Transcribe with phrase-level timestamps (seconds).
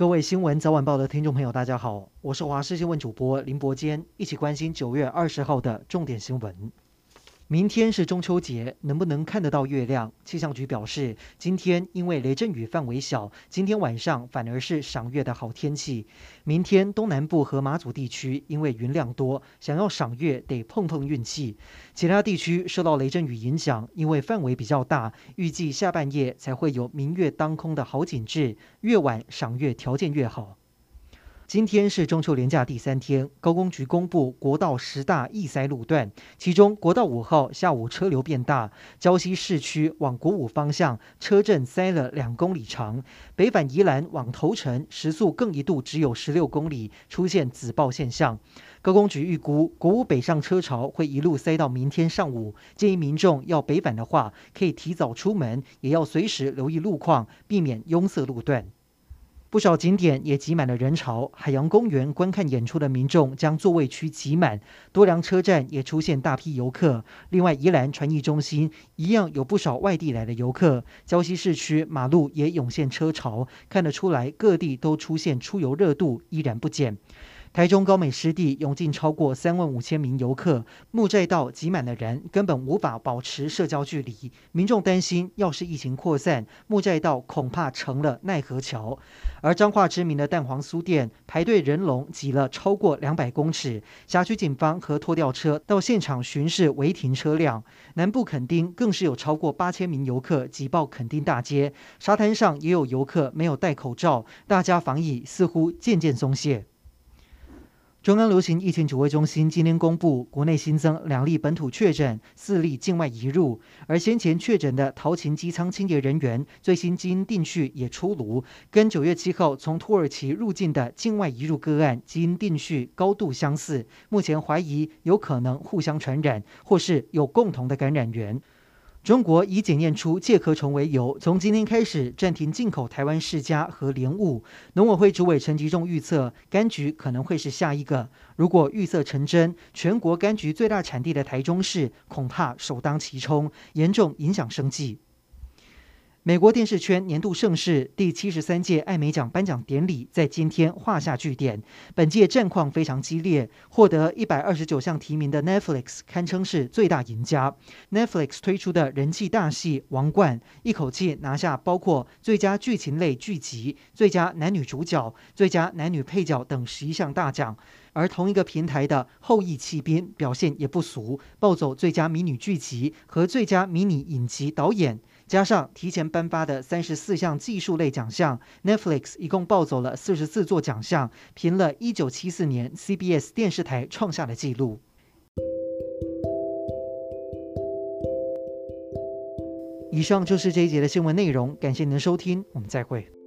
[0.00, 6.72] 各位新闻早晚报的听众朋友，大家好，我是华视新闻主播林伯坚，一起关心九月二十号的重点新闻。
[7.52, 10.12] 明天是中秋节，能不能看得到月亮？
[10.24, 16.06] 气象局表示，今天因为雷阵雨范围小，今天晚上反而是赏月的好天气。
[16.44, 21.56] 明天东南部和马祖地区因为云量多，想要赏月得碰碰运气。
[21.92, 30.59] 其他地区受到雷阵雨影响，因为范围比较大，预计下半夜才会有明月当空的好景致，越晚赏月条件越好。
[31.50, 43.02] 今天是中秋连假第三天，高公局公布国道十大易塞路段，其中国道五号下午车流变大，礁溪市区往国五方向车阵塞了两公里长，
[43.34, 48.38] 北返宜兰往头城时速更一度只有十六公里，出现紫爆现象。
[48.80, 58.68] 高公局预估国五北上车潮会一路塞到明天上午，建议民众要北返的话，可以提早出门，也要随时留意路况，避免拥塞路段。
[59.50, 64.60] 不少景点也挤满了人潮，海洋公园观看演出的民众将座位区挤满，
[64.92, 67.04] 多良车站也出现大批游客。
[67.30, 76.96] 另外，宜兰传艺中心一样有不少外地来的游客，礁溪市区马路也涌现车潮，看得出来各地都出现出游热度依然不减。
[77.52, 84.30] 台中高美湿地涌进超过三万五千名游客，木栈道挤满了人，根本无法保持社交距离。
[84.52, 88.96] 民众担心，要是疫情扩散，木栈道恐怕成了奈何桥。
[89.40, 97.64] 而彰化知名的蛋黄酥店排队人龙挤了超过两百公尺，辖区警方和拖吊车到现场巡视违停车辆。
[97.94, 106.66] 南部垦丁更是有超过八千名游客挤爆垦丁大街，沙滩上也有游客没有戴口罩，大家防疫似乎渐渐松懈。
[108.02, 113.60] 中央流行疫情指挥中心今天公布，国内新增两例本土确诊，四例境外移入。
[113.86, 128.40] 而先前确诊的桃勤机舱清洁人员最新基因定序也出炉，跟九月七号从土耳其入境的境外移入个案基因定序高度相似，目前怀疑有可能互相传染，或是有共同的感染源。
[129.02, 134.44] 中国以检验出介壳虫为由，从今天开始暂停进口台湾世家和莲雾。
[134.74, 138.10] 农委会主委陈吉仲预测，柑橘可能会是下一个。
[138.36, 144.98] 如果预测成真，全国柑橘最大产地的台中市恐怕首当其冲，严重影响生计。
[146.30, 151.60] 美国电视圈年度盛事第七十三届艾美奖颁奖典礼在今天画下句点。
[151.92, 157.52] 本届战况非常激烈，获得一百二十九项提名的 Netflix 堪称是最大赢家。
[157.90, 167.56] Netflix 推出的人气大戏《王冠》一口气拿下包括最佳剧情类剧集、最佳男女主角、最佳男女配角等十一项大奖。
[167.92, 175.00] 而同一个平台的《后裔弃兵》表现也不俗，暴走最佳迷你剧集和最佳迷你影集导演。
[175.26, 184.80] 加上提前颁发的三十四项技术类奖项，Netflix 一共抱走了四十四座奖项，平了一九七四年 CBS 电视台创下的纪录。
[189.90, 193.19] 以上就是这一节的新闻内容，感谢您的收听，我们再会。